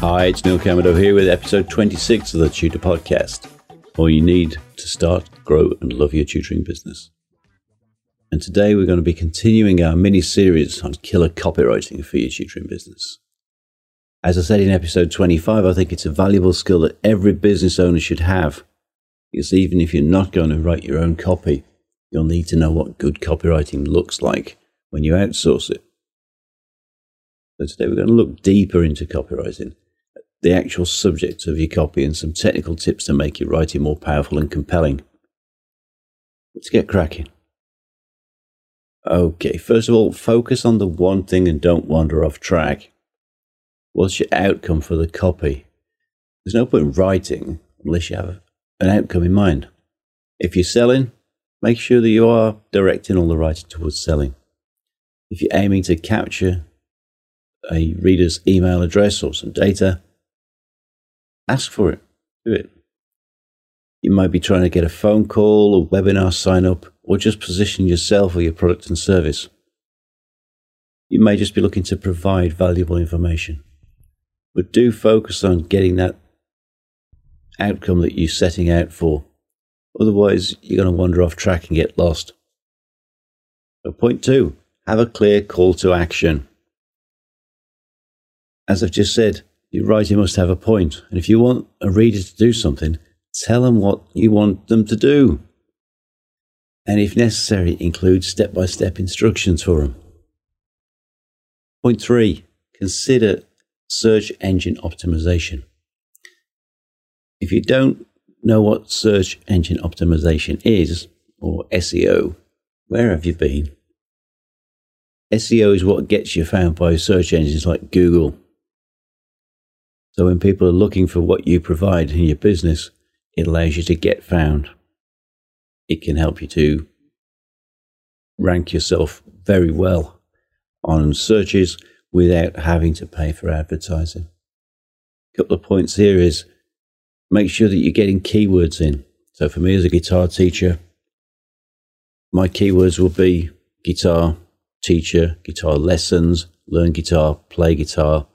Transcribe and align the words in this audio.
Hi, 0.00 0.26
it's 0.26 0.44
Neil 0.44 0.60
Camerado 0.60 0.94
here 0.94 1.12
with 1.12 1.28
episode 1.28 1.68
26 1.68 2.32
of 2.32 2.38
the 2.38 2.48
Tutor 2.48 2.78
Podcast. 2.78 3.50
All 3.96 4.08
you 4.08 4.20
need 4.20 4.56
to 4.76 4.86
start, 4.86 5.28
grow, 5.44 5.72
and 5.80 5.92
love 5.92 6.14
your 6.14 6.24
tutoring 6.24 6.62
business. 6.62 7.10
And 8.30 8.40
today 8.40 8.76
we're 8.76 8.86
going 8.86 9.00
to 9.00 9.02
be 9.02 9.12
continuing 9.12 9.82
our 9.82 9.96
mini 9.96 10.20
series 10.20 10.84
on 10.84 10.92
killer 11.02 11.28
copywriting 11.28 12.04
for 12.04 12.16
your 12.18 12.30
tutoring 12.30 12.68
business. 12.68 13.18
As 14.22 14.38
I 14.38 14.42
said 14.42 14.60
in 14.60 14.70
episode 14.70 15.10
25, 15.10 15.64
I 15.64 15.72
think 15.72 15.92
it's 15.92 16.06
a 16.06 16.12
valuable 16.12 16.52
skill 16.52 16.78
that 16.82 16.96
every 17.02 17.32
business 17.32 17.80
owner 17.80 17.98
should 17.98 18.20
have. 18.20 18.62
Because 19.32 19.52
even 19.52 19.80
if 19.80 19.92
you're 19.92 20.04
not 20.04 20.30
going 20.30 20.50
to 20.50 20.60
write 20.60 20.84
your 20.84 21.00
own 21.00 21.16
copy, 21.16 21.64
you'll 22.12 22.22
need 22.22 22.46
to 22.46 22.56
know 22.56 22.70
what 22.70 22.98
good 22.98 23.18
copywriting 23.18 23.84
looks 23.84 24.22
like 24.22 24.58
when 24.90 25.02
you 25.02 25.14
outsource 25.14 25.70
it. 25.70 25.82
So 27.60 27.66
today 27.66 27.88
we're 27.88 27.96
going 27.96 28.06
to 28.06 28.12
look 28.12 28.42
deeper 28.42 28.84
into 28.84 29.04
copywriting 29.04 29.74
the 30.42 30.52
actual 30.52 30.86
subject 30.86 31.46
of 31.46 31.58
your 31.58 31.68
copy 31.68 32.04
and 32.04 32.16
some 32.16 32.32
technical 32.32 32.76
tips 32.76 33.04
to 33.06 33.12
make 33.12 33.40
your 33.40 33.48
writing 33.48 33.82
more 33.82 33.96
powerful 33.96 34.38
and 34.38 34.50
compelling. 34.50 35.00
Let's 36.54 36.70
get 36.70 36.88
cracking. 36.88 37.28
Okay, 39.06 39.56
first 39.56 39.88
of 39.88 39.94
all, 39.94 40.12
focus 40.12 40.64
on 40.64 40.78
the 40.78 40.86
one 40.86 41.24
thing 41.24 41.48
and 41.48 41.60
don't 41.60 41.86
wander 41.86 42.24
off 42.24 42.40
track. 42.40 42.92
What's 43.92 44.20
your 44.20 44.28
outcome 44.32 44.80
for 44.80 44.96
the 44.96 45.08
copy? 45.08 45.66
There's 46.44 46.54
no 46.54 46.66
point 46.66 46.84
in 46.84 46.92
writing 46.92 47.60
unless 47.84 48.10
you 48.10 48.16
have 48.16 48.40
an 48.80 48.90
outcome 48.90 49.24
in 49.24 49.32
mind. 49.32 49.68
If 50.38 50.54
you're 50.54 50.64
selling, 50.64 51.10
make 51.62 51.78
sure 51.78 52.00
that 52.00 52.08
you 52.08 52.28
are 52.28 52.56
directing 52.70 53.16
all 53.16 53.28
the 53.28 53.36
writing 53.36 53.68
towards 53.68 53.98
selling. 53.98 54.34
If 55.30 55.42
you're 55.42 55.50
aiming 55.52 55.82
to 55.84 55.96
capture 55.96 56.64
a 57.70 57.94
reader's 57.94 58.40
email 58.46 58.82
address 58.82 59.22
or 59.22 59.34
some 59.34 59.52
data, 59.52 60.02
Ask 61.48 61.70
for 61.72 61.90
it. 61.90 62.00
Do 62.44 62.52
it. 62.52 62.70
You 64.02 64.12
might 64.12 64.30
be 64.30 64.40
trying 64.40 64.62
to 64.62 64.68
get 64.68 64.84
a 64.84 64.88
phone 64.88 65.26
call 65.26 65.74
or 65.74 65.88
webinar 65.88 66.32
sign 66.32 66.64
up 66.64 66.86
or 67.02 67.18
just 67.18 67.40
position 67.40 67.86
yourself 67.86 68.36
or 68.36 68.42
your 68.42 68.52
product 68.52 68.86
and 68.86 68.98
service. 68.98 69.48
You 71.08 71.22
may 71.22 71.36
just 71.36 71.54
be 71.54 71.60
looking 71.60 71.82
to 71.84 71.96
provide 71.96 72.52
valuable 72.52 72.96
information. 72.96 73.64
But 74.54 74.72
do 74.72 74.92
focus 74.92 75.42
on 75.42 75.60
getting 75.60 75.96
that 75.96 76.16
outcome 77.58 78.00
that 78.02 78.18
you're 78.18 78.28
setting 78.28 78.70
out 78.70 78.92
for. 78.92 79.24
Otherwise, 79.98 80.56
you're 80.62 80.82
going 80.82 80.94
to 80.94 80.96
wander 80.96 81.22
off 81.22 81.34
track 81.34 81.68
and 81.68 81.76
get 81.76 81.98
lost. 81.98 82.32
So 83.84 83.92
point 83.92 84.22
two, 84.22 84.56
have 84.86 84.98
a 84.98 85.06
clear 85.06 85.42
call 85.42 85.74
to 85.74 85.92
action. 85.92 86.46
As 88.68 88.82
I've 88.82 88.90
just 88.90 89.14
said, 89.14 89.42
your 89.70 89.86
writing 89.86 90.18
must 90.18 90.36
have 90.36 90.50
a 90.50 90.56
point. 90.56 91.02
And 91.10 91.18
if 91.18 91.28
you 91.28 91.38
want 91.38 91.66
a 91.80 91.90
reader 91.90 92.22
to 92.22 92.36
do 92.36 92.52
something, 92.52 92.98
tell 93.34 93.62
them 93.62 93.80
what 93.80 94.02
you 94.14 94.30
want 94.30 94.68
them 94.68 94.84
to 94.86 94.96
do. 94.96 95.40
And 96.86 97.00
if 97.00 97.16
necessary, 97.16 97.76
include 97.78 98.24
step 98.24 98.54
by 98.54 98.66
step 98.66 98.98
instructions 98.98 99.62
for 99.62 99.80
them. 99.80 99.96
Point 101.82 102.00
three, 102.00 102.46
consider 102.74 103.42
search 103.88 104.32
engine 104.40 104.76
optimization. 104.76 105.64
If 107.40 107.52
you 107.52 107.62
don't 107.62 108.06
know 108.42 108.62
what 108.62 108.90
search 108.90 109.38
engine 109.48 109.78
optimization 109.78 110.60
is, 110.64 111.08
or 111.38 111.64
SEO, 111.70 112.36
where 112.86 113.10
have 113.10 113.26
you 113.26 113.34
been? 113.34 113.70
SEO 115.32 115.74
is 115.74 115.84
what 115.84 116.08
gets 116.08 116.34
you 116.34 116.44
found 116.44 116.74
by 116.74 116.96
search 116.96 117.32
engines 117.32 117.66
like 117.66 117.90
Google, 117.90 118.34
so 120.18 120.24
when 120.24 120.40
people 120.40 120.66
are 120.66 120.72
looking 120.72 121.06
for 121.06 121.20
what 121.20 121.46
you 121.46 121.60
provide 121.60 122.10
in 122.10 122.24
your 122.24 122.34
business, 122.34 122.90
it 123.36 123.46
allows 123.46 123.76
you 123.76 123.84
to 123.84 123.94
get 123.94 124.24
found. 124.24 124.68
It 125.86 126.02
can 126.02 126.16
help 126.16 126.42
you 126.42 126.48
to 126.48 126.88
rank 128.36 128.72
yourself 128.72 129.22
very 129.44 129.70
well 129.70 130.18
on 130.82 131.14
searches 131.14 131.78
without 132.10 132.56
having 132.56 132.94
to 132.94 133.06
pay 133.06 133.30
for 133.30 133.48
advertising. 133.48 134.26
A 135.34 135.36
couple 135.36 135.54
of 135.54 135.62
points 135.62 135.94
here 135.94 136.18
is 136.18 136.46
make 137.30 137.48
sure 137.48 137.68
that 137.68 137.76
you're 137.76 137.92
getting 137.92 138.20
keywords 138.20 138.80
in. 138.80 139.04
So 139.34 139.48
for 139.48 139.60
me 139.60 139.76
as 139.76 139.84
a 139.84 139.88
guitar 139.88 140.26
teacher, 140.26 140.80
my 142.32 142.48
keywords 142.48 142.98
will 142.98 143.08
be 143.08 143.50
guitar, 143.84 144.36
teacher, 144.82 145.38
guitar 145.44 145.74
lessons, 145.74 146.48
learn 146.66 146.90
guitar, 146.90 147.36
play 147.50 147.76
guitar, 147.76 148.26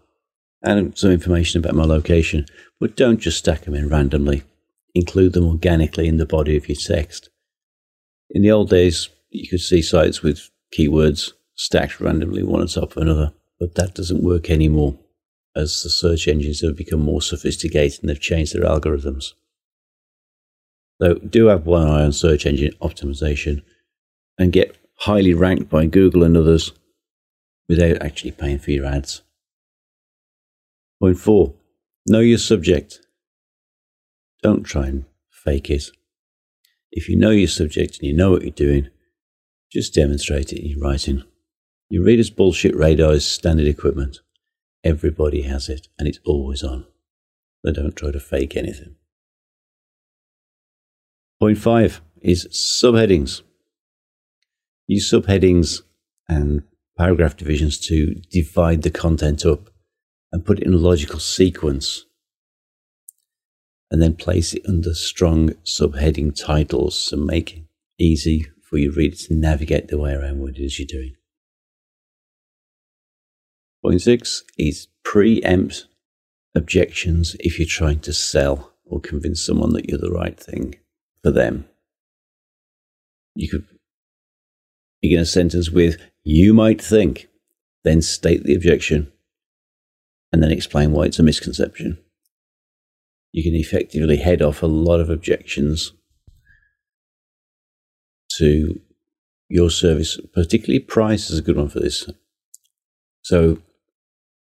and 0.64 0.98
some 0.98 1.12
information 1.12 1.60
about 1.60 1.76
my 1.76 1.84
location, 1.84 2.46
but 2.80 2.96
don't 2.96 3.20
just 3.20 3.38
stack 3.38 3.62
them 3.62 3.76
in 3.76 3.90
randomly. 3.90 4.44
Include 4.96 5.34
them 5.34 5.48
organically 5.48 6.08
in 6.08 6.18
the 6.18 6.26
body 6.26 6.56
of 6.56 6.70
your 6.70 6.78
text. 6.78 7.30
In 8.30 8.42
the 8.42 8.52
old 8.52 8.70
days, 8.70 9.10
you 9.30 9.48
could 9.50 9.60
see 9.60 9.82
sites 9.82 10.22
with 10.22 10.50
keywords 10.78 11.34
stacked 11.56 12.00
randomly 12.00 12.44
one 12.44 12.62
on 12.62 12.68
top 12.68 12.96
of 12.96 13.02
another, 13.02 13.34
but 13.60 13.76
that 13.76 13.96
doesn't 13.96 14.24
work 14.24 14.50
anymore 14.50 14.98
as 15.56 15.84
the 15.84 15.90
search 15.90 16.28
engines 16.28 16.62
have 16.62 16.76
become 16.76 17.02
more 17.02 17.22
sophisticated 17.22 18.00
and 18.02 18.10
they've 18.10 18.20
changed 18.20 18.56
their 18.56 18.64
algorithms. 18.64 19.34
So 21.02 21.16
do 21.16 21.48
have 21.48 21.66
one 21.66 21.88
eye 21.88 22.04
on 22.04 22.12
search 22.12 22.46
engine 22.46 22.74
optimization 22.82 23.62
and 24.38 24.54
get 24.54 24.78
highly 24.96 25.34
ranked 25.34 25.70
by 25.70 25.86
Google 25.86 26.24
and 26.24 26.38
others 26.38 26.72
without 27.68 28.02
actually 28.02 28.32
paying 28.32 28.60
for 28.60 28.72
your 28.72 28.86
ads. 28.86 29.22
Point 31.04 31.20
four, 31.20 31.54
know 32.08 32.22
your 32.22 32.38
subject. 32.38 33.02
Don't 34.42 34.64
try 34.64 34.88
and 34.88 35.04
fake 35.30 35.70
it. 35.70 35.90
If 36.94 37.10
you 37.10 37.20
know 37.20 37.32
your 37.32 37.50
subject 37.50 38.00
and 38.00 38.08
you 38.08 38.16
know 38.16 38.32
what 38.32 38.44
you're 38.44 38.52
doing, 38.52 38.88
just 39.70 39.94
demonstrate 39.94 40.54
it 40.54 40.66
in 40.66 40.80
writing. 40.80 41.24
Your 41.90 42.06
reader's 42.06 42.30
bullshit 42.30 42.74
radar 42.74 43.12
is 43.12 43.28
standard 43.28 43.68
equipment. 43.68 44.20
Everybody 44.82 45.42
has 45.42 45.68
it 45.68 45.90
and 46.00 46.08
it's 46.08 46.20
always 46.24 46.64
on. 46.64 46.86
So 47.66 47.74
don't 47.74 47.98
try 47.98 48.12
to 48.12 48.20
fake 48.22 48.56
anything. 48.56 48.96
Point 51.38 51.58
five 51.58 52.00
is 52.22 52.48
subheadings. 52.82 53.42
Use 54.88 55.12
subheadings 55.12 55.82
and 56.30 56.64
paragraph 56.98 57.36
divisions 57.36 57.78
to 57.88 58.16
divide 58.32 58.84
the 58.84 58.90
content 58.90 59.46
up 59.46 59.68
and 60.34 60.44
put 60.44 60.60
it 60.60 60.66
in 60.66 60.74
a 60.74 60.78
logical 60.78 61.20
sequence 61.20 62.06
and 63.92 64.02
then 64.02 64.16
place 64.16 64.56
it 64.56 64.66
under 64.68 64.94
strong 64.96 65.50
subheading 65.64 66.36
titles 66.36 67.06
to 67.06 67.16
make 67.16 67.56
it 67.56 67.64
easy 68.00 68.48
for 68.68 68.80
your 68.80 68.92
reader 68.92 69.16
to 69.16 69.36
navigate 69.36 69.88
the 69.88 70.00
way 70.00 70.14
around 70.14 70.40
what 70.40 70.58
it 70.58 70.64
is 70.64 70.80
you're 70.80 70.88
doing. 70.88 71.16
Point 73.86 74.02
six 74.02 74.44
is 74.58 74.88
preempt 75.04 75.86
objections 76.56 77.36
if 77.40 77.60
you're 77.60 77.68
trying 77.68 78.00
to 78.00 78.12
sell 78.12 78.74
or 78.86 79.00
convince 79.00 79.46
someone 79.46 79.74
that 79.74 79.88
you're 79.88 80.00
the 80.00 80.12
right 80.12 80.40
thing 80.40 80.74
for 81.22 81.30
them. 81.30 81.66
You 83.36 83.50
could 83.50 83.68
begin 85.00 85.20
a 85.20 85.26
sentence 85.26 85.70
with, 85.70 86.02
you 86.24 86.56
might 86.56 86.82
think, 86.82 87.28
then 87.84 88.02
state 88.02 88.44
the 88.44 88.56
objection 88.56 89.13
and 90.34 90.42
then 90.42 90.52
explain 90.52 90.92
why 90.92 91.06
it's 91.06 91.20
a 91.20 91.24
misconception. 91.24 92.00
You 93.32 93.44
can 93.44 93.54
effectively 93.54 94.18
head 94.18 94.42
off 94.42 94.64
a 94.64 94.68
lot 94.68 95.00
of 95.00 95.12
objections 95.12 95.94
to 98.38 98.82
your 99.48 99.70
service, 99.70 100.20
particularly 100.34 100.80
price 100.80 101.30
is 101.30 101.38
a 101.38 101.44
good 101.44 101.56
one 101.56 101.70
for 101.70 101.80
this. 101.80 102.10
So 103.22 103.60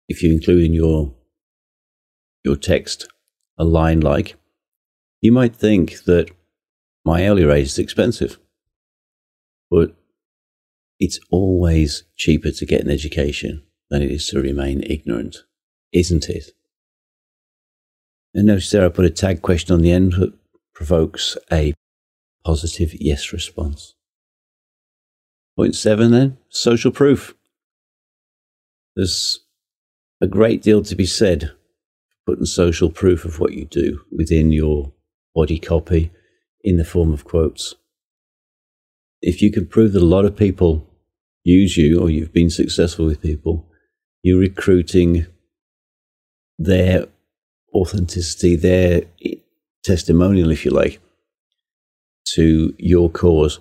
if 0.08 0.20
you 0.20 0.32
include 0.32 0.64
in 0.64 0.74
your 0.74 1.14
your 2.44 2.56
text 2.56 3.06
a 3.56 3.64
line 3.64 4.00
like, 4.00 4.34
you 5.20 5.30
might 5.30 5.54
think 5.54 6.04
that 6.04 6.30
my 7.04 7.26
hourly 7.26 7.44
rate 7.44 7.62
is 7.66 7.78
expensive, 7.78 8.38
but 9.70 9.94
it's 10.98 11.20
always 11.30 12.02
cheaper 12.16 12.50
to 12.50 12.66
get 12.66 12.80
an 12.80 12.90
education 12.90 13.62
than 13.90 14.02
it 14.02 14.10
is 14.10 14.26
to 14.28 14.40
remain 14.40 14.82
ignorant 14.82 15.36
isn't 15.92 16.28
it? 16.28 16.50
And 18.34 18.46
notice 18.46 18.70
there 18.70 18.84
I 18.84 18.88
put 18.88 19.04
a 19.04 19.10
tag 19.10 19.42
question 19.42 19.74
on 19.74 19.82
the 19.82 19.92
end 19.92 20.12
that 20.14 20.32
provokes 20.74 21.36
a 21.50 21.74
positive 22.44 22.94
yes 22.94 23.32
response. 23.32 23.94
Point 25.56 25.74
seven 25.74 26.12
then, 26.12 26.38
social 26.50 26.92
proof. 26.92 27.34
There's 28.94 29.40
a 30.20 30.26
great 30.26 30.62
deal 30.62 30.82
to 30.82 30.94
be 30.94 31.06
said 31.06 31.50
for 32.10 32.32
putting 32.32 32.46
social 32.46 32.90
proof 32.90 33.24
of 33.24 33.40
what 33.40 33.54
you 33.54 33.64
do 33.64 34.00
within 34.10 34.52
your 34.52 34.92
body 35.34 35.58
copy 35.58 36.10
in 36.62 36.76
the 36.76 36.84
form 36.84 37.12
of 37.12 37.24
quotes. 37.24 37.74
If 39.20 39.42
you 39.42 39.50
can 39.50 39.66
prove 39.66 39.92
that 39.92 40.02
a 40.02 40.06
lot 40.06 40.24
of 40.24 40.36
people 40.36 40.86
use 41.44 41.76
you 41.76 42.00
or 42.00 42.10
you've 42.10 42.32
been 42.32 42.50
successful 42.50 43.06
with 43.06 43.22
people, 43.22 43.66
you're 44.22 44.38
recruiting 44.38 45.26
their 46.58 47.06
authenticity, 47.74 48.56
their 48.56 49.02
testimonial, 49.84 50.50
if 50.50 50.64
you 50.64 50.70
like, 50.70 51.00
to 52.34 52.74
your 52.78 53.08
cause. 53.10 53.60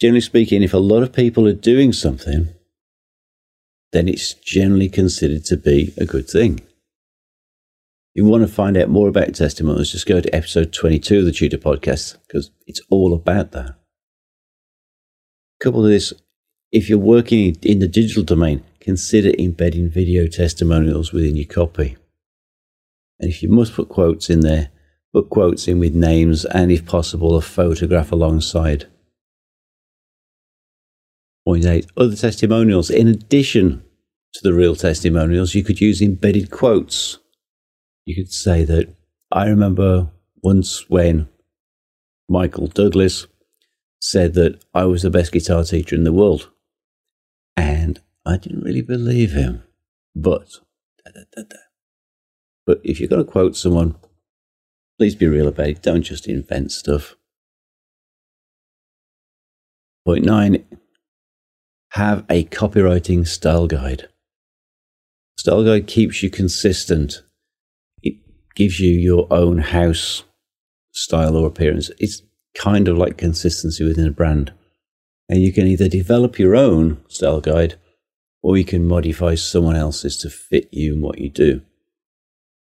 Generally 0.00 0.20
speaking, 0.20 0.62
if 0.62 0.72
a 0.72 0.78
lot 0.78 1.02
of 1.02 1.12
people 1.12 1.48
are 1.48 1.52
doing 1.52 1.92
something, 1.92 2.48
then 3.92 4.08
it's 4.08 4.34
generally 4.34 4.88
considered 4.88 5.44
to 5.46 5.56
be 5.56 5.92
a 5.96 6.04
good 6.04 6.28
thing. 6.28 6.60
If 8.14 8.22
you 8.22 8.24
want 8.24 8.46
to 8.46 8.52
find 8.52 8.76
out 8.76 8.88
more 8.88 9.08
about 9.08 9.34
testimonials, 9.34 9.92
just 9.92 10.06
go 10.06 10.20
to 10.20 10.34
episode 10.34 10.72
22 10.72 11.20
of 11.20 11.24
the 11.24 11.32
Tutor 11.32 11.58
Podcast 11.58 12.16
because 12.26 12.50
it's 12.66 12.80
all 12.90 13.14
about 13.14 13.52
that. 13.52 13.74
Couple 15.60 15.84
of 15.84 15.90
this, 15.90 16.12
if 16.70 16.88
you're 16.88 16.98
working 16.98 17.56
in 17.62 17.80
the 17.80 17.88
digital 17.88 18.22
domain, 18.22 18.62
consider 18.80 19.32
embedding 19.38 19.90
video 19.90 20.26
testimonials 20.26 21.12
within 21.12 21.36
your 21.36 21.46
copy. 21.46 21.96
And 23.20 23.30
if 23.30 23.42
you 23.42 23.48
must 23.48 23.74
put 23.74 23.88
quotes 23.88 24.30
in 24.30 24.40
there, 24.40 24.70
put 25.12 25.30
quotes 25.30 25.66
in 25.66 25.80
with 25.80 25.94
names 25.94 26.44
and, 26.44 26.70
if 26.70 26.86
possible, 26.86 27.36
a 27.36 27.40
photograph 27.40 28.12
alongside. 28.12 28.86
Point 31.46 31.64
eight, 31.64 31.86
other 31.96 32.14
testimonials. 32.14 32.90
In 32.90 33.08
addition 33.08 33.82
to 34.34 34.40
the 34.42 34.52
real 34.52 34.76
testimonials, 34.76 35.54
you 35.54 35.64
could 35.64 35.80
use 35.80 36.02
embedded 36.02 36.50
quotes. 36.50 37.18
You 38.04 38.14
could 38.14 38.32
say 38.32 38.64
that 38.64 38.94
I 39.32 39.48
remember 39.48 40.10
once 40.42 40.88
when 40.88 41.28
Michael 42.28 42.66
Douglas 42.66 43.26
said 44.00 44.34
that 44.34 44.62
I 44.74 44.84
was 44.84 45.02
the 45.02 45.10
best 45.10 45.32
guitar 45.32 45.64
teacher 45.64 45.96
in 45.96 46.04
the 46.04 46.12
world. 46.12 46.50
And 47.56 48.00
I 48.24 48.36
didn't 48.36 48.62
really 48.62 48.82
believe 48.82 49.32
him. 49.32 49.62
But, 50.14 50.48
da, 51.04 51.10
da, 51.34 51.42
da, 51.42 51.56
but 52.66 52.80
if 52.84 53.00
you're 53.00 53.08
going 53.08 53.24
to 53.24 53.30
quote 53.30 53.56
someone, 53.56 53.96
please 54.98 55.14
be 55.14 55.26
real 55.26 55.48
about 55.48 55.68
it. 55.68 55.82
Don't 55.82 56.02
just 56.02 56.26
invent 56.28 56.72
stuff. 56.72 57.16
Point 60.04 60.24
nine 60.24 60.64
have 61.92 62.24
a 62.28 62.44
copywriting 62.44 63.26
style 63.26 63.66
guide. 63.66 64.08
Style 65.38 65.64
guide 65.64 65.86
keeps 65.86 66.22
you 66.22 66.30
consistent. 66.30 67.22
It 68.02 68.16
gives 68.54 68.80
you 68.80 68.90
your 68.90 69.26
own 69.30 69.58
house 69.58 70.24
style 70.92 71.36
or 71.36 71.46
appearance. 71.46 71.90
It's 71.98 72.22
kind 72.54 72.88
of 72.88 72.98
like 72.98 73.16
consistency 73.16 73.84
within 73.84 74.06
a 74.06 74.10
brand. 74.10 74.52
And 75.28 75.40
you 75.40 75.52
can 75.52 75.66
either 75.66 75.88
develop 75.88 76.38
your 76.38 76.56
own 76.56 77.02
style 77.08 77.40
guide 77.40 77.76
or 78.42 78.56
you 78.56 78.64
can 78.64 78.86
modify 78.86 79.34
someone 79.34 79.76
else's 79.76 80.16
to 80.18 80.30
fit 80.30 80.68
you 80.72 80.94
and 80.94 81.02
what 81.02 81.18
you 81.18 81.28
do. 81.28 81.60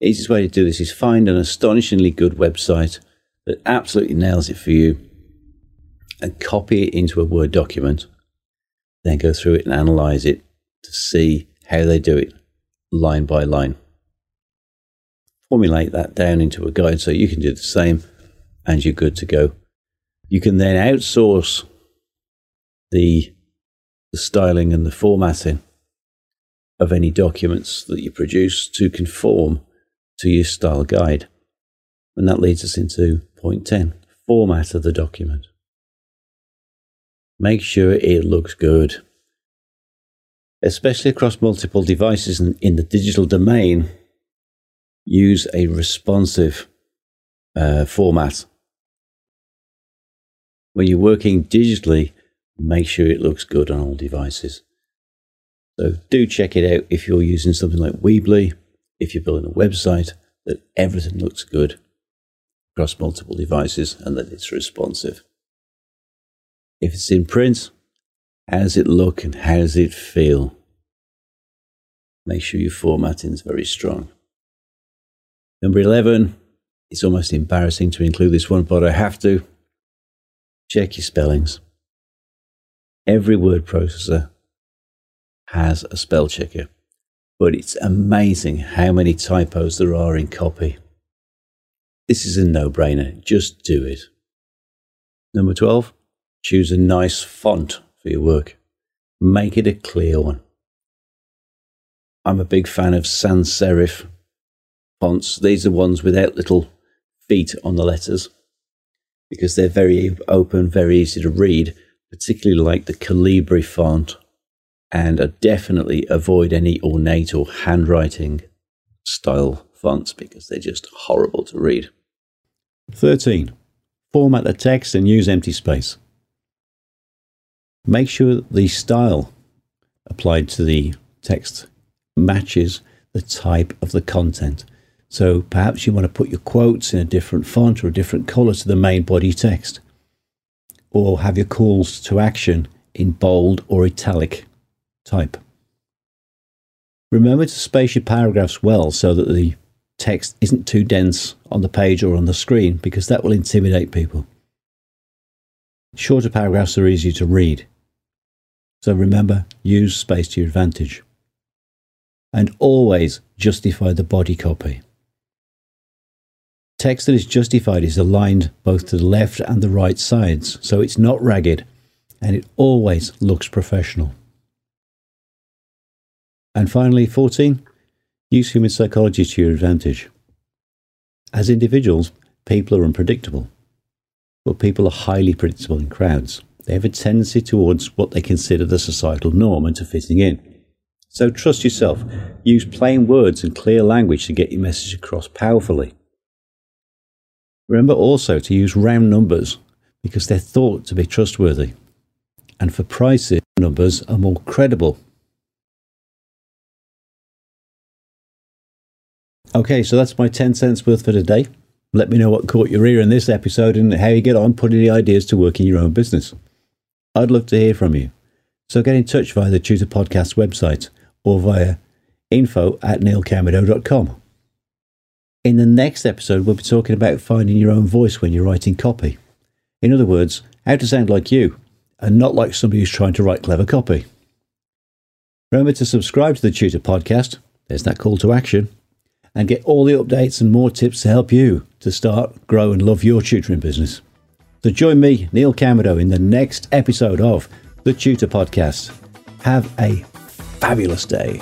Easiest 0.02 0.30
way 0.30 0.42
to 0.42 0.48
do 0.48 0.66
this 0.66 0.80
is 0.80 0.92
find 0.92 1.28
an 1.30 1.38
astonishingly 1.38 2.12
good 2.12 2.34
website 2.34 3.00
that 3.46 3.62
absolutely 3.66 4.16
nails 4.16 4.50
it 4.50 4.58
for 4.58 4.72
you 4.72 5.00
and 6.22 6.40
copy 6.40 6.84
it 6.84 6.94
into 6.94 7.22
a 7.22 7.25
Word 7.25 7.52
document 7.52 8.06
then 9.04 9.18
go 9.18 9.34
through 9.34 9.56
it 9.56 9.66
and 9.66 9.74
analyze 9.74 10.25
it 10.25 10.44
to 10.84 10.92
see 10.92 11.48
how 11.68 11.84
they 11.86 12.00
do 12.00 12.18
it 12.18 12.34
line 12.92 13.26
by 13.26 13.44
line. 13.44 13.76
Formulate 15.50 15.92
that 15.92 16.16
down 16.16 16.42
into 16.42 16.66
a 16.66 16.72
guide 16.72 17.02
so 17.02 17.12
you 17.12 17.28
can 17.28 17.40
do 17.40 17.52
the 17.52 17.58
same 17.58 18.04
and 18.66 18.84
you're 18.84 18.94
good 18.94 19.16
to 19.18 19.26
go. 19.26 19.52
You 20.30 20.42
can 20.42 20.58
then 20.58 20.76
outsource 20.76 21.66
the, 22.92 23.34
the 24.13 24.19
styling 24.19 24.71
and 24.71 24.86
the 24.86 24.92
formatting 24.92 25.60
of 26.80 26.94
any 26.94 27.10
documents 27.10 27.83
that 27.86 28.00
you 28.00 28.12
produce 28.12 28.69
to 28.69 28.89
conform 28.89 29.60
to 30.19 30.30
your 30.30 30.45
style 30.45 30.83
guide. 30.83 31.27
And 32.15 32.27
that 32.27 32.39
leads 32.39 32.63
us 32.63 32.77
into 32.77 33.24
point 33.42 33.65
10 33.65 33.95
format 34.27 34.75
of 34.75 34.83
the 34.83 34.94
document. 34.94 35.48
Make 37.39 37.62
sure 37.62 37.94
it 37.94 38.24
looks 38.24 38.54
good. 38.54 38.98
Especially 40.62 41.09
across 41.09 41.42
multiple 41.42 41.83
devices 41.83 42.39
and 42.39 42.56
in 42.62 42.75
the 42.75 42.83
digital 42.83 43.25
domain, 43.25 43.89
use 45.06 45.48
a 45.54 45.68
responsive 45.68 46.68
uh, 47.56 47.86
format. 47.86 48.45
When 50.74 50.88
you're 50.88 51.00
working 51.00 51.44
digitally, 51.44 52.13
make 52.58 52.88
sure 52.88 53.08
it 53.08 53.22
looks 53.22 53.44
good 53.44 53.72
on 53.72 53.80
all 53.80 53.96
devices. 53.96 54.64
So 55.80 55.94
do 56.10 56.26
check 56.28 56.56
it 56.56 56.72
out 56.72 56.86
if 56.90 57.08
you're 57.08 57.24
using 57.24 57.54
something 57.54 57.80
like 57.80 57.94
Weebly, 57.94 58.54
if 59.00 59.14
you're 59.14 59.24
building 59.24 59.50
a 59.50 59.54
website, 59.54 60.12
that 60.46 60.62
everything 60.78 61.18
looks 61.18 61.44
good 61.44 61.80
across 62.74 63.00
multiple 63.00 63.36
devices 63.36 63.96
and 64.00 64.18
that 64.18 64.32
it's 64.32 64.52
responsive. 64.52 65.24
If 66.82 66.94
it's 66.94 67.12
in 67.12 67.26
print, 67.26 67.70
how 68.50 68.60
does 68.60 68.78
it 68.78 68.88
look 68.88 69.24
and 69.24 69.36
how 69.36 69.58
does 69.58 69.78
it 69.78 69.94
feel? 69.94 70.56
Make 72.26 72.42
sure 72.42 72.60
your 72.60 72.72
formatting 72.72 73.34
is 73.34 73.42
very 73.42 73.66
strong. 73.66 74.10
Number 75.62 75.80
11, 75.80 76.36
it's 76.92 77.04
almost 77.04 77.34
embarrassing 77.34 77.92
to 77.92 78.04
include 78.04 78.34
this 78.34 78.50
one, 78.50 78.64
but 78.64 78.84
I 78.84 78.92
have 78.92 79.18
to. 79.20 79.44
Check 80.70 80.98
your 80.98 81.04
spellings. 81.04 81.60
Every 83.06 83.36
word 83.36 83.66
processor 83.66 84.30
has 85.50 85.84
a 85.92 85.98
spell 85.98 86.28
checker, 86.28 86.70
but 87.40 87.54
it's 87.54 87.76
amazing 87.78 88.58
how 88.58 88.92
many 88.92 89.14
typos 89.14 89.78
there 89.78 89.96
are 89.96 90.16
in 90.16 90.28
copy. 90.28 90.78
This 92.08 92.26
is 92.26 92.38
a 92.38 92.46
no 92.46 92.70
brainer. 92.70 93.24
Just 93.24 93.64
do 93.64 93.86
it. 93.86 94.00
Number 95.33 95.54
12, 95.54 95.94
Choose 96.44 96.74
a 96.74 96.78
nice 96.78 97.24
font 97.24 97.80
for 98.02 98.10
your 98.10 98.19
work. 98.19 98.57
Make 99.22 99.57
it 99.57 99.66
a 99.66 99.74
clear 99.74 100.19
one. 100.19 100.42
I'm 102.26 102.42
a 102.42 102.45
big 102.45 102.68
fan 102.68 102.94
of 102.94 103.07
sans 103.07 103.50
serif 103.50 104.06
fonts. 105.00 105.38
These 105.38 105.66
are 105.66 105.72
ones 105.72 106.04
without 106.04 106.36
little 106.36 106.69
feet 107.30 107.56
on 107.64 107.78
the 107.78 107.86
letters 107.86 108.30
because 109.30 109.56
they're 109.56 109.69
very 109.69 110.18
open, 110.28 110.69
very 110.69 110.98
easy 110.98 111.22
to 111.22 111.30
read, 111.30 111.74
particularly 112.14 112.62
like 112.62 112.86
the 112.86 112.94
Calibri 112.94 113.66
font. 113.66 114.18
And 114.92 115.34
definitely 115.42 116.06
avoid 116.08 116.54
any 116.54 116.80
ornate 116.82 117.34
or 117.34 117.48
handwriting 117.48 118.42
style 119.04 119.66
fonts 119.74 120.14
because 120.14 120.46
they're 120.46 120.60
just 120.60 120.88
horrible 120.96 121.44
to 121.46 121.58
read. 121.58 121.90
13. 122.92 123.52
Format 124.12 124.44
the 124.44 124.54
text 124.54 124.94
and 124.94 125.08
use 125.08 125.28
empty 125.28 125.52
space. 125.52 125.98
Make 127.88 128.08
sure 128.08 128.42
the 128.52 128.68
style 128.68 129.34
applied 130.06 130.48
to 130.50 130.64
the 130.64 130.94
text 131.24 131.66
matches 132.16 132.82
the 133.14 133.24
type 133.24 133.76
of 133.82 133.92
the 133.92 134.02
content. 134.02 134.66
So 135.10 135.42
perhaps 135.42 135.88
you 135.88 135.94
want 135.94 136.06
to 136.06 136.14
put 136.14 136.30
your 136.30 136.42
quotes 136.42 136.94
in 136.94 137.00
a 137.00 137.06
different 137.06 137.48
font 137.48 137.84
or 137.84 137.88
a 137.88 137.94
different 137.94 138.28
color 138.28 138.54
to 138.54 138.68
the 138.68 138.76
main 138.76 139.02
body 139.02 139.34
text, 139.34 139.80
or 140.94 141.21
have 141.21 141.38
your 141.38 141.45
calls 141.45 142.00
to 142.00 142.19
action 142.19 142.68
in 142.94 143.12
bold 143.12 143.64
or 143.68 143.85
italic 143.85 144.45
type. 145.04 145.35
Remember 147.12 147.45
to 147.45 147.52
space 147.52 147.95
your 147.95 148.04
paragraphs 148.04 148.64
well 148.64 148.92
so 148.92 149.14
that 149.14 149.28
the 149.28 149.56
text 149.97 150.35
isn't 150.42 150.68
too 150.68 150.83
dense 150.83 151.35
on 151.52 151.62
the 151.62 151.69
page 151.69 152.04
or 152.04 152.16
on 152.16 152.26
the 152.26 152.33
screen 152.33 152.78
because 152.78 153.07
that 153.07 153.23
will 153.23 153.31
intimidate 153.31 153.92
people. 153.92 154.26
Shorter 155.95 156.30
paragraphs 156.30 156.78
are 156.78 156.88
easier 156.88 157.12
to 157.14 157.26
read. 157.26 157.68
So 158.81 158.94
remember, 158.94 159.45
use 159.62 159.95
space 159.95 160.28
to 160.30 160.42
your 160.42 160.47
advantage. 160.47 161.04
And 162.33 162.56
always 162.57 163.21
justify 163.38 163.94
the 163.94 164.04
body 164.04 164.35
copy. 164.35 164.81
Text 166.83 167.06
that 167.06 167.16
is 167.16 167.25
justified 167.25 167.85
is 167.85 167.97
aligned 167.97 168.52
both 168.66 168.87
to 168.87 168.97
the 168.97 169.06
left 169.06 169.40
and 169.40 169.63
the 169.63 169.69
right 169.69 169.97
sides, 169.97 170.59
so 170.61 170.81
it's 170.81 170.97
not 170.97 171.23
ragged 171.23 171.63
and 172.21 172.35
it 172.35 172.45
always 172.57 173.13
looks 173.21 173.47
professional. 173.47 174.13
And 176.54 176.69
finally, 176.69 177.06
14, 177.06 177.66
use 178.31 178.52
human 178.52 178.69
psychology 178.69 179.23
to 179.23 179.42
your 179.42 179.52
advantage. 179.52 180.09
As 181.31 181.49
individuals, 181.49 182.11
people 182.44 182.78
are 182.78 182.83
unpredictable, 182.83 183.47
but 184.44 184.59
people 184.59 184.85
are 184.85 184.92
highly 184.92 185.33
predictable 185.33 185.80
in 185.80 185.87
crowds. 185.87 186.42
They 186.66 186.73
have 186.73 186.83
a 186.83 186.90
tendency 186.90 187.40
towards 187.42 187.95
what 187.95 188.11
they 188.11 188.21
consider 188.21 188.66
the 188.66 188.78
societal 188.78 189.31
norm 189.31 189.66
and 189.66 189.75
to 189.78 189.85
fitting 189.85 190.19
in. 190.19 190.42
So 191.07 191.30
trust 191.30 191.63
yourself. 191.63 192.04
Use 192.44 192.66
plain 192.66 193.07
words 193.07 193.42
and 193.42 193.56
clear 193.56 193.83
language 193.83 194.25
to 194.25 194.33
get 194.33 194.52
your 194.52 194.59
message 194.59 194.94
across 194.94 195.30
powerfully. 195.30 195.94
Remember 197.70 197.94
also 197.94 198.40
to 198.40 198.54
use 198.54 198.76
round 198.76 199.10
numbers 199.10 199.58
because 200.02 200.28
they're 200.28 200.40
thought 200.40 200.86
to 200.86 200.96
be 200.96 201.06
trustworthy. 201.06 201.74
And 202.60 202.74
for 202.74 202.84
prices, 202.84 203.42
numbers 203.58 204.04
are 204.04 204.18
more 204.18 204.42
credible. 204.46 204.98
Okay, 209.56 209.84
so 209.84 209.96
that's 209.96 210.18
my 210.18 210.28
10 210.28 210.56
cents 210.56 210.86
worth 210.86 211.06
for 211.06 211.12
today. 211.12 211.48
Let 211.94 212.10
me 212.10 212.18
know 212.18 212.32
what 212.32 212.48
caught 212.48 212.70
your 212.70 212.86
ear 212.88 213.00
in 213.00 213.10
this 213.10 213.30
episode 213.30 213.78
and 213.78 213.94
how 213.94 214.08
you 214.08 214.22
get 214.22 214.36
on 214.36 214.56
putting 214.56 214.80
the 214.80 214.90
ideas 214.90 215.26
to 215.28 215.38
work 215.38 215.60
in 215.60 215.68
your 215.68 215.78
own 215.78 215.92
business. 215.92 216.34
I'd 217.14 217.30
love 217.30 217.46
to 217.48 217.60
hear 217.60 217.76
from 217.76 217.96
you. 217.96 218.10
So 218.70 218.82
get 218.82 218.96
in 218.96 219.04
touch 219.04 219.34
via 219.34 219.52
the 219.52 219.60
Tutor 219.60 219.86
Podcast 219.86 220.36
website 220.36 220.90
or 221.24 221.40
via 221.40 221.78
info 222.32 222.80
at 222.82 223.02
neilcamerado.com. 223.02 224.22
In 225.44 225.57
the 225.57 225.66
next 225.66 226.06
episode, 226.06 226.45
we'll 226.45 226.56
be 226.56 226.64
talking 226.64 226.94
about 226.94 227.19
finding 227.19 227.57
your 227.57 227.69
own 227.69 227.85
voice 227.85 228.21
when 228.21 228.31
you're 228.31 228.45
writing 228.45 228.76
copy. 228.76 229.18
In 229.81 229.92
other 229.92 230.06
words, 230.06 230.42
how 230.66 230.78
to 230.78 230.88
sound 230.88 231.09
like 231.09 231.33
you 231.33 231.59
and 232.00 232.18
not 232.18 232.33
like 232.33 232.54
somebody 232.54 232.80
who's 232.80 232.90
trying 232.90 233.12
to 233.14 233.23
write 233.23 233.44
clever 233.44 233.66
copy. 233.66 234.06
Remember 235.52 235.73
to 235.73 235.85
subscribe 235.85 236.38
to 236.38 236.42
the 236.42 236.50
Tutor 236.50 236.80
Podcast. 236.80 237.40
There's 237.68 237.83
that 237.83 238.00
call 238.00 238.16
to 238.19 238.31
action. 238.31 238.69
And 239.35 239.50
get 239.50 239.66
all 239.66 239.83
the 239.83 239.94
updates 239.94 240.40
and 240.40 240.50
more 240.50 240.71
tips 240.71 241.02
to 241.02 241.09
help 241.09 241.33
you 241.33 241.68
to 241.81 241.92
start, 241.92 242.47
grow, 242.47 242.71
and 242.71 242.81
love 242.81 243.04
your 243.04 243.21
tutoring 243.21 243.59
business. 243.59 244.00
So 244.64 244.69
join 244.69 245.02
me, 245.02 245.28
Neil 245.33 245.54
Camerado, 245.54 245.97
in 245.97 246.07
the 246.07 246.19
next 246.19 246.69
episode 246.71 247.19
of 247.19 247.50
the 247.83 247.92
Tutor 247.92 248.28
Podcast. 248.28 248.97
Have 249.42 249.69
a 249.78 249.95
fabulous 250.62 251.06
day. 251.06 251.42